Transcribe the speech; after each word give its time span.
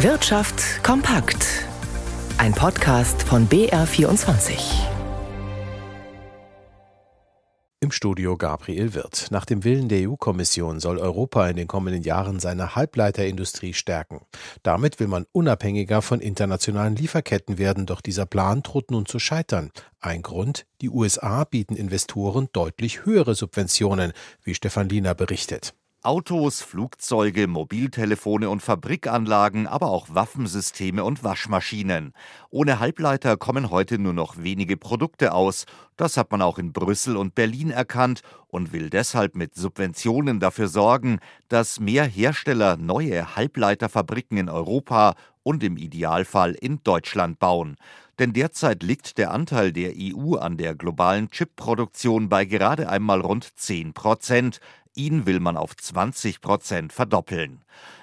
Wirtschaft 0.00 0.84
kompakt. 0.84 1.64
Ein 2.36 2.52
Podcast 2.52 3.22
von 3.22 3.48
BR24. 3.48 4.58
Im 7.80 7.90
Studio 7.90 8.36
Gabriel 8.36 8.92
Wirth. 8.92 9.28
Nach 9.30 9.46
dem 9.46 9.64
Willen 9.64 9.88
der 9.88 10.06
EU-Kommission 10.06 10.80
soll 10.80 10.98
Europa 10.98 11.48
in 11.48 11.56
den 11.56 11.66
kommenden 11.66 12.02
Jahren 12.02 12.40
seine 12.40 12.76
Halbleiterindustrie 12.76 13.72
stärken. 13.72 14.20
Damit 14.62 15.00
will 15.00 15.08
man 15.08 15.24
unabhängiger 15.32 16.02
von 16.02 16.20
internationalen 16.20 16.94
Lieferketten 16.94 17.56
werden, 17.56 17.86
doch 17.86 18.02
dieser 18.02 18.26
Plan 18.26 18.62
droht 18.62 18.90
nun 18.90 19.06
zu 19.06 19.18
scheitern. 19.18 19.70
Ein 20.00 20.20
Grund, 20.20 20.66
die 20.82 20.90
USA 20.90 21.44
bieten 21.44 21.74
Investoren 21.74 22.50
deutlich 22.52 23.06
höhere 23.06 23.34
Subventionen, 23.34 24.12
wie 24.42 24.54
Stefan 24.54 24.90
Liener 24.90 25.14
berichtet. 25.14 25.74
Autos, 26.06 26.62
Flugzeuge, 26.62 27.48
Mobiltelefone 27.48 28.48
und 28.48 28.62
Fabrikanlagen, 28.62 29.66
aber 29.66 29.90
auch 29.90 30.06
Waffensysteme 30.14 31.02
und 31.02 31.24
Waschmaschinen. 31.24 32.12
Ohne 32.48 32.78
Halbleiter 32.78 33.36
kommen 33.36 33.70
heute 33.70 33.98
nur 33.98 34.12
noch 34.12 34.36
wenige 34.38 34.76
Produkte 34.76 35.32
aus. 35.32 35.64
Das 35.96 36.16
hat 36.16 36.30
man 36.30 36.42
auch 36.42 36.60
in 36.60 36.72
Brüssel 36.72 37.16
und 37.16 37.34
Berlin 37.34 37.70
erkannt 37.70 38.20
und 38.46 38.72
will 38.72 38.88
deshalb 38.88 39.34
mit 39.34 39.56
Subventionen 39.56 40.38
dafür 40.38 40.68
sorgen, 40.68 41.18
dass 41.48 41.80
mehr 41.80 42.04
Hersteller 42.04 42.76
neue 42.76 43.34
Halbleiterfabriken 43.34 44.38
in 44.38 44.48
Europa 44.48 45.16
und 45.42 45.64
im 45.64 45.76
Idealfall 45.76 46.54
in 46.54 46.84
Deutschland 46.84 47.40
bauen. 47.40 47.76
Denn 48.18 48.32
derzeit 48.32 48.82
liegt 48.82 49.18
der 49.18 49.30
Anteil 49.30 49.72
der 49.72 49.92
EU 49.96 50.36
an 50.36 50.56
der 50.56 50.74
globalen 50.74 51.30
Chipproduktion 51.30 52.28
bei 52.28 52.44
gerade 52.46 52.88
einmal 52.88 53.20
rund 53.20 53.58
10 53.58 53.92
Prozent. 53.92 54.60
Ihn 54.94 55.26
will 55.26 55.40
man 55.40 55.58
auf 55.58 55.76
20 55.76 56.40
Prozent 56.40 56.92
verdoppeln. 56.92 57.62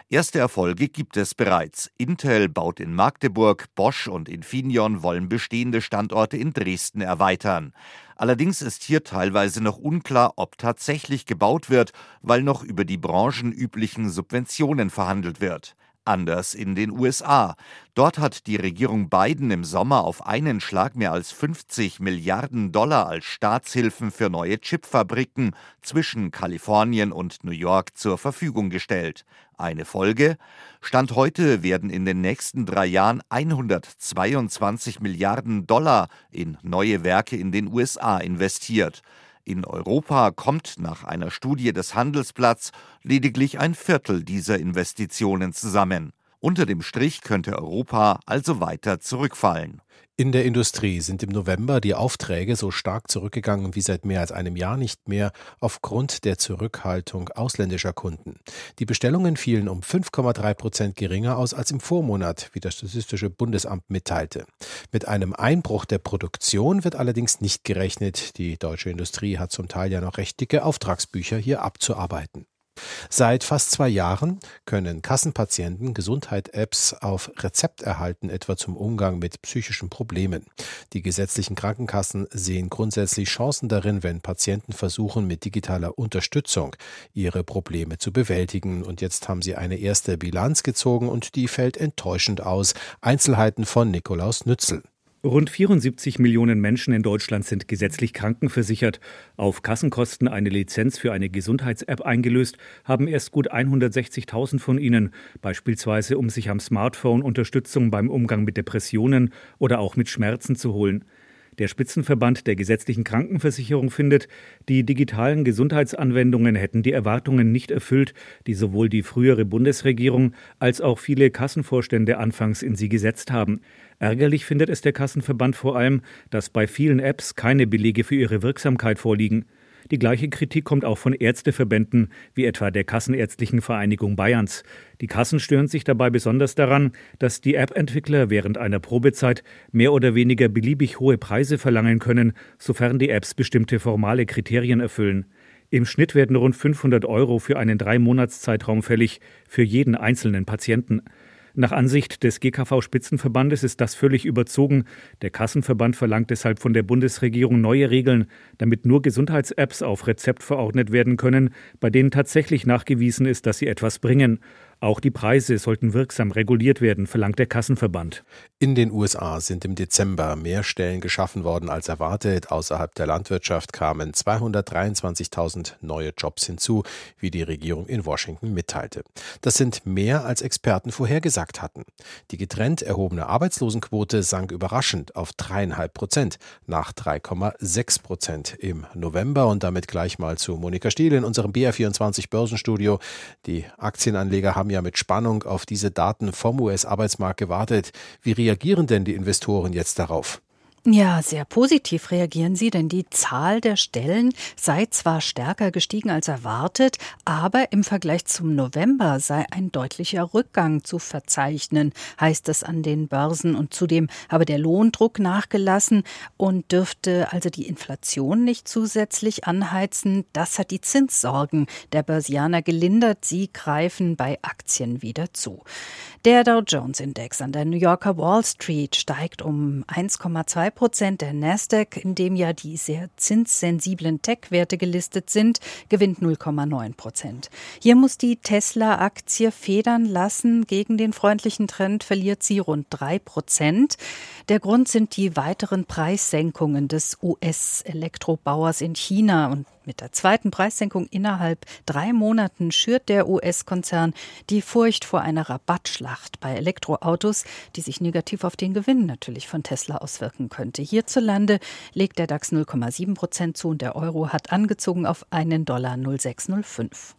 Erste 0.10 0.38
Erfolge 0.38 0.90
gibt 0.90 1.18
es 1.18 1.34
bereits. 1.34 1.90
Intel 1.98 2.48
baut 2.48 2.80
in 2.80 2.94
Magdeburg, 2.94 3.66
Bosch 3.74 4.08
und 4.08 4.30
Infineon 4.30 5.02
wollen 5.02 5.28
bestehende 5.28 5.82
Standorte 5.82 6.38
in 6.38 6.54
Dresden 6.54 7.02
erweitern. 7.02 7.74
Allerdings 8.16 8.62
ist 8.62 8.84
hier 8.84 9.04
teilweise 9.04 9.64
noch 9.64 9.80
unklar, 9.80 10.34
ob 10.36 10.60
tatsächlich 10.60 11.26
gebaut 11.26 11.72
wird, 11.72 11.94
weil 12.22 12.44
noch 12.44 12.64
über 12.64 12.86
die 12.86 13.00
branchenüblichen 13.00 14.12
Subventionen 14.12 14.92
verhandelt 14.92 15.42
wird. 15.42 15.76
Anders 16.06 16.54
in 16.54 16.76
den 16.76 16.92
USA. 16.92 17.56
Dort 17.94 18.18
hat 18.18 18.48
die 18.48 18.56
Regierung 18.56 19.10
Biden 19.10 19.52
im 19.52 19.64
Sommer 19.64 20.04
auf 20.04 20.26
einen 20.26 20.60
Schlag 20.60 20.96
mehr 20.96 21.12
als 21.12 21.32
50 21.32 22.00
Milliarden 22.00 22.72
Dollar 22.72 23.08
als 23.08 23.26
Staatshilfen 23.26 24.12
für 24.12 24.30
neue 24.30 24.60
Chipfabriken 24.60 25.56
zwischen 25.82 26.32
Kalifornien 26.32 27.12
und 27.12 27.44
New 27.44 27.52
York 27.52 27.98
zur 27.98 28.18
Verfügung 28.18 28.70
gestellt. 28.70 29.26
Eine 29.58 29.86
Folge? 29.86 30.38
Stand 30.82 31.16
heute 31.16 31.64
werden 31.64 31.90
in 31.90 32.06
den 32.06 32.22
nächsten 32.22 32.66
drei 32.66 32.86
Jahren 32.86 33.22
122 33.30 35.00
Milliarden 35.00 35.68
Dollar 35.68 36.10
in 36.32 36.58
neue 36.64 37.04
Werke 37.04 37.38
in 37.38 37.52
den 37.52 37.72
USA 37.72 38.18
investiert. 38.18 39.02
In 39.46 39.66
Europa 39.66 40.32
kommt 40.32 40.76
nach 40.78 41.04
einer 41.04 41.30
Studie 41.30 41.74
des 41.74 41.96
Handelsblatts 41.96 42.72
lediglich 43.02 43.60
ein 43.60 43.76
Viertel 43.76 44.24
dieser 44.24 44.58
Investitionen 44.58 45.52
zusammen. 45.52 46.14
Unter 46.46 46.66
dem 46.66 46.82
Strich 46.82 47.22
könnte 47.22 47.58
Europa 47.58 48.20
also 48.26 48.60
weiter 48.60 49.00
zurückfallen. 49.00 49.82
In 50.18 50.34
der 50.34 50.44
Industrie 50.44 51.00
sind 51.00 51.24
im 51.24 51.30
November 51.30 51.80
die 51.80 51.94
Aufträge 51.94 52.58
so 52.58 52.70
stark 52.70 53.10
zurückgegangen 53.10 53.76
wie 53.76 53.82
seit 53.82 54.04
mehr 54.04 54.20
als 54.20 54.34
einem 54.34 54.58
Jahr 54.58 54.76
nicht 54.76 55.08
mehr 55.08 55.32
aufgrund 55.62 56.26
der 56.26 56.38
Zurückhaltung 56.38 57.30
ausländischer 57.30 57.94
Kunden. 57.94 58.42
Die 58.80 58.86
Bestellungen 58.86 59.38
fielen 59.38 59.70
um 59.70 59.80
5,3 59.80 60.54
Prozent 60.54 60.96
geringer 60.98 61.38
aus 61.38 61.54
als 61.54 61.72
im 61.72 61.80
Vormonat, 61.80 62.50
wie 62.52 62.60
das 62.60 62.74
Statistische 62.74 63.30
Bundesamt 63.30 63.90
mitteilte. 63.90 64.46
Mit 64.92 65.08
einem 65.08 65.32
Einbruch 65.34 65.86
der 65.86 66.00
Produktion 66.00 66.84
wird 66.84 66.98
allerdings 66.98 67.40
nicht 67.40 67.64
gerechnet. 67.64 68.38
Die 68.38 68.58
deutsche 68.58 68.90
Industrie 68.90 69.38
hat 69.38 69.54
zum 69.54 69.70
Teil 69.70 69.94
ja 69.94 70.02
noch 70.02 70.18
recht 70.18 70.42
dicke 70.42 70.66
Auftragsbücher 70.66 71.38
hier 71.38 71.62
abzuarbeiten. 71.62 72.48
Seit 73.10 73.44
fast 73.44 73.72
zwei 73.72 73.90
Jahren 73.90 74.40
können 74.66 75.02
Kassenpatienten 75.02 75.94
Gesundheit-Apps 75.94 76.94
auf 76.94 77.32
Rezept 77.38 77.82
erhalten, 77.82 78.30
etwa 78.30 78.58
zum 78.58 78.76
Umgang 78.76 79.20
mit 79.20 79.42
psychischen 79.42 79.90
Problemen. 79.90 80.46
Die 80.94 81.02
gesetzlichen 81.02 81.56
Krankenkassen 81.56 82.28
sehen 82.32 82.70
grundsätzlich 82.70 83.30
Chancen 83.30 83.70
darin, 83.70 84.04
wenn 84.04 84.22
Patienten 84.22 84.74
versuchen, 84.74 85.28
mit 85.28 85.46
digitaler 85.46 85.98
Unterstützung 85.98 86.76
ihre 87.14 87.44
Probleme 87.44 87.98
zu 87.98 88.12
bewältigen. 88.12 88.84
Und 88.84 89.02
jetzt 89.02 89.30
haben 89.30 89.42
sie 89.42 89.56
eine 89.56 89.78
erste 89.78 90.18
Bilanz 90.18 90.64
gezogen 90.64 91.10
und 91.10 91.36
die 91.36 91.48
fällt 91.48 91.78
enttäuschend 91.78 92.42
aus. 92.42 92.74
Einzelheiten 93.02 93.66
von 93.66 93.92
Nikolaus 93.92 94.46
Nützel. 94.46 94.84
Rund 95.26 95.50
74 95.50 96.20
Millionen 96.20 96.60
Menschen 96.60 96.94
in 96.94 97.02
Deutschland 97.02 97.46
sind 97.46 97.70
gesetzlich 97.70 98.12
krankenversichert. 98.12 99.00
Auf 99.38 99.62
Kassenkosten 99.62 100.28
eine 100.28 100.50
Lizenz 100.50 100.98
für 100.98 101.14
eine 101.14 101.30
Gesundheits-App 101.30 102.02
eingelöst, 102.02 102.58
haben 102.84 103.08
erst 103.08 103.32
gut 103.32 103.50
160.000 103.50 104.60
von 104.60 104.78
ihnen, 104.78 105.14
beispielsweise 105.42 106.18
um 106.18 106.30
sich 106.30 106.50
am 106.50 106.60
Smartphone 106.60 107.22
Unterstützung 107.22 107.90
beim 107.90 108.10
Umgang 108.10 108.44
mit 108.44 108.58
Depressionen 108.58 109.34
oder 109.60 109.80
auch 109.80 109.96
mit 109.96 110.10
Schmerzen 110.10 110.58
zu 110.58 110.74
holen. 110.74 111.06
Der 111.60 111.68
Spitzenverband 111.68 112.48
der 112.48 112.56
gesetzlichen 112.56 113.04
Krankenversicherung 113.04 113.92
findet, 113.92 114.28
die 114.70 114.84
digitalen 114.84 115.44
Gesundheitsanwendungen 115.44 116.56
hätten 116.56 116.82
die 116.82 116.92
Erwartungen 116.92 117.52
nicht 117.52 117.70
erfüllt, 117.70 118.14
die 118.48 118.56
sowohl 118.56 118.90
die 118.90 119.04
frühere 119.04 119.46
Bundesregierung 119.46 120.34
als 120.58 120.82
auch 120.82 120.98
viele 120.98 121.30
Kassenvorstände 121.30 122.18
anfangs 122.18 122.64
in 122.64 122.76
sie 122.76 122.90
gesetzt 122.90 123.32
haben. 123.32 123.62
Ärgerlich 124.00 124.46
findet 124.46 124.70
es 124.70 124.82
der 124.82 124.94
Kassenverband 124.94 125.56
vor 125.56 125.78
allem, 125.78 126.02
dass 126.30 126.50
bei 126.50 126.66
vielen 126.66 127.00
Apps 127.00 127.36
keine 127.36 127.68
Belege 127.68 128.04
für 128.04 128.16
ihre 128.16 128.42
Wirksamkeit 128.42 128.98
vorliegen. 128.98 129.46
Die 129.94 130.00
gleiche 130.00 130.28
Kritik 130.28 130.66
kommt 130.66 130.86
auch 130.86 130.98
von 130.98 131.14
Ärzteverbänden, 131.14 132.12
wie 132.34 132.46
etwa 132.46 132.72
der 132.72 132.84
Kassenärztlichen 132.84 133.62
Vereinigung 133.62 134.16
Bayerns. 134.16 134.64
Die 135.02 135.06
Kassen 135.06 135.40
stören 135.40 135.68
sich 135.68 135.84
dabei 135.84 136.10
besonders 136.10 136.56
daran, 136.56 136.94
dass 137.20 137.42
die 137.42 137.54
App-Entwickler 137.54 138.32
während 138.32 138.58
einer 138.58 138.80
Probezeit 138.80 139.44
mehr 139.72 139.94
oder 139.94 140.16
weniger 140.16 140.50
beliebig 140.50 141.00
hohe 141.00 141.20
Preise 141.20 141.60
verlangen 141.60 142.00
können, 142.00 142.34
sofern 142.58 142.98
die 142.98 143.10
Apps 143.10 143.36
bestimmte 143.36 143.78
formale 143.78 144.26
Kriterien 144.26 144.80
erfüllen. 144.80 145.28
Im 145.70 145.86
Schnitt 145.86 146.16
werden 146.16 146.38
rund 146.38 146.56
500 146.56 147.06
Euro 147.06 147.38
für 147.38 147.60
einen 147.60 147.78
Drei-Monats-Zeitraum 147.78 148.82
fällig, 148.82 149.22
für 149.48 149.62
jeden 149.62 149.94
einzelnen 149.94 150.46
Patienten. 150.46 151.04
Nach 151.56 151.72
Ansicht 151.72 152.24
des 152.24 152.40
GKV-Spitzenverbandes 152.40 153.64
ist 153.64 153.80
das 153.80 153.94
völlig 153.94 154.26
überzogen. 154.26 154.86
Der 155.22 155.30
Kassenverband 155.30 155.96
verlangt 155.96 156.32
deshalb 156.32 156.58
von 156.58 156.74
der 156.74 156.82
Bundesregierung 156.82 157.62
neue 157.62 157.92
Regeln, 157.92 158.26
damit 158.58 158.88
nur 158.88 159.04
Gesundheits-Apps 159.04 159.84
auf 159.84 160.08
Rezept 160.08 160.42
verordnet 160.42 160.92
werden 160.92 161.16
können, 161.16 161.52
bei 161.80 161.92
denen 161.92 162.10
tatsächlich 162.10 162.66
nachgewiesen 162.66 163.28
ist, 163.28 163.46
dass 163.46 163.60
sie 163.60 163.68
etwas 163.68 164.00
bringen. 164.00 164.40
Auch 164.84 165.00
die 165.00 165.12
Preise 165.12 165.58
sollten 165.60 165.94
wirksam 165.94 166.32
reguliert 166.32 166.82
werden, 166.82 167.08
verlangt 167.08 167.40
der 167.40 167.46
Kassenverband. 167.46 168.26
In 168.60 168.76
den 168.76 168.92
USA 168.92 169.40
sind 169.40 169.64
im 169.64 169.76
Dezember 169.76 170.36
mehr 170.36 170.62
Stellen 170.62 171.00
geschaffen 171.00 171.46
worden 171.46 171.70
als 171.70 171.88
erwartet. 171.88 172.52
Außerhalb 172.52 172.94
der 172.94 173.08
Landwirtschaft 173.08 173.72
kamen 173.72 174.12
223.000 174.12 175.76
neue 175.80 176.12
Jobs 176.18 176.48
hinzu, 176.48 176.84
wie 177.18 177.32
die 177.32 177.44
Regierung 177.44 177.88
in 177.88 178.06
Washington 178.06 178.54
mitteilte. 178.54 179.06
Das 179.40 179.54
sind 179.54 179.86
mehr 179.86 180.26
als 180.26 180.42
Experten 180.42 180.92
vorhergesagt 180.92 181.62
hatten. 181.62 181.84
Die 182.32 182.38
getrennt 182.38 182.82
erhobene 182.82 183.28
Arbeitslosenquote 183.28 184.22
sank 184.22 184.52
überraschend 184.52 185.16
auf 185.16 185.32
dreieinhalb 185.32 185.94
Prozent 185.94 186.40
nach 186.68 186.92
3,6 186.92 188.02
Prozent 188.02 188.56
im 188.60 188.86
November 188.96 189.48
und 189.48 189.64
damit 189.64 189.88
gleich 189.88 190.20
mal 190.20 190.38
zu 190.38 190.58
Monika 190.58 190.92
Stiel 190.92 191.14
in 191.14 191.24
unserem 191.24 191.54
BR24 191.54 192.30
Börsenstudio. 192.30 193.00
Die 193.46 193.64
Aktienanleger 193.78 194.56
haben 194.56 194.73
ja 194.74 194.82
mit 194.82 194.98
Spannung 194.98 195.44
auf 195.44 195.66
diese 195.66 195.92
Daten 195.92 196.34
vom 196.34 196.60
US-Arbeitsmarkt 196.60 197.40
gewartet. 197.40 197.92
Wie 198.22 198.34
reagieren 198.34 198.88
denn 198.88 199.06
die 199.06 199.14
Investoren 199.14 199.72
jetzt 199.72 200.00
darauf? 200.00 200.42
Ja, 200.86 201.22
sehr 201.22 201.46
positiv 201.46 202.12
reagieren 202.12 202.58
sie, 202.58 202.70
denn 202.70 202.90
die 202.90 203.10
Zahl 203.10 203.62
der 203.62 203.78
Stellen 203.78 204.34
sei 204.58 204.86
zwar 204.88 205.22
stärker 205.22 205.72
gestiegen 205.72 206.10
als 206.10 206.28
erwartet, 206.28 206.98
aber 207.24 207.72
im 207.72 207.86
Vergleich 207.86 208.26
zum 208.26 208.54
November 208.54 209.22
sei 209.22 209.46
ein 209.50 209.72
deutlicher 209.72 210.34
Rückgang 210.34 210.84
zu 210.84 211.00
verzeichnen, 211.00 211.94
heißt 212.20 212.50
es 212.50 212.66
an 212.66 212.84
den 212.84 213.08
Börsen. 213.08 213.56
Und 213.56 213.74
zudem 213.74 214.10
habe 214.28 214.44
der 214.44 214.58
Lohndruck 214.58 215.20
nachgelassen 215.20 216.04
und 216.36 216.74
dürfte 216.74 217.32
also 217.32 217.50
die 217.50 217.66
Inflation 217.66 218.44
nicht 218.44 218.68
zusätzlich 218.68 219.46
anheizen. 219.48 220.26
Das 220.34 220.60
hat 220.60 220.70
die 220.70 220.82
Zinssorgen 220.82 221.68
der 221.94 222.04
Börsianer 222.04 222.62
gelindert. 222.62 223.24
Sie 223.24 223.50
greifen 223.54 224.18
bei 224.18 224.38
Aktien 224.42 225.02
wieder 225.02 225.32
zu. 225.32 225.64
Der 226.26 226.44
Dow 226.44 226.62
Jones 226.66 227.00
Index 227.00 227.42
an 227.42 227.54
der 227.54 227.64
New 227.64 227.78
Yorker 227.78 228.18
Wall 228.18 228.44
Street 228.44 228.98
steigt 228.98 229.42
um 229.42 229.86
1,2 229.86 230.73
Prozent. 230.76 231.22
Der 231.22 231.34
Nasdaq, 231.34 231.98
in 231.98 232.16
dem 232.16 232.36
ja 232.36 232.54
die 232.54 232.78
sehr 232.78 233.10
zinssensiblen 233.18 234.22
Tech-Werte 234.22 234.78
gelistet 234.78 235.30
sind, 235.30 235.60
gewinnt 235.90 236.20
0,9 236.20 236.96
Prozent. 236.96 237.50
Hier 237.82 237.96
muss 237.96 238.18
die 238.18 238.38
Tesla-Aktie 238.38 239.52
federn 239.52 240.06
lassen. 240.06 240.66
Gegen 240.66 240.98
den 240.98 241.14
freundlichen 241.14 241.68
Trend 241.68 242.04
verliert 242.04 242.44
sie 242.44 242.60
rund 242.60 242.88
drei 242.90 243.20
Prozent. 243.20 243.98
Der 244.50 244.60
Grund 244.60 244.88
sind 244.88 245.16
die 245.18 245.36
weiteren 245.36 245.86
Preissenkungen 245.86 246.88
des 246.88 247.18
US-Elektrobauers 247.22 248.82
in 248.82 248.96
China. 248.96 249.52
Und 249.52 249.66
mit 249.86 250.02
der 250.02 250.12
zweiten 250.12 250.52
Preissenkung 250.52 251.08
innerhalb 251.08 251.66
drei 251.86 252.14
Monaten 252.14 252.72
schürt 252.72 253.10
der 253.10 253.28
US-Konzern 253.28 254.14
die 254.50 254.62
Furcht 254.62 255.06
vor 255.06 255.22
einer 255.22 255.50
Rabattschlacht 255.50 256.40
bei 256.40 256.54
Elektroautos, 256.56 257.46
die 257.76 257.82
sich 257.82 258.02
negativ 258.02 258.44
auf 258.44 258.56
den 258.56 258.74
Gewinn 258.74 259.06
natürlich 259.06 259.48
von 259.48 259.64
Tesla 259.64 259.98
auswirken 259.98 260.50
könnte. 260.50 260.82
Hierzulande 260.82 261.60
legt 261.94 262.20
der 262.20 262.28
DAX 262.28 262.52
0,7 262.52 263.16
Prozent 263.16 263.58
zu 263.58 263.70
und 263.70 263.82
der 263.82 263.96
Euro 263.96 264.30
hat 264.30 264.52
angezogen 264.52 265.06
auf 265.06 265.26
einen 265.32 265.66
Dollar 265.66 265.98
0605. 265.98 267.16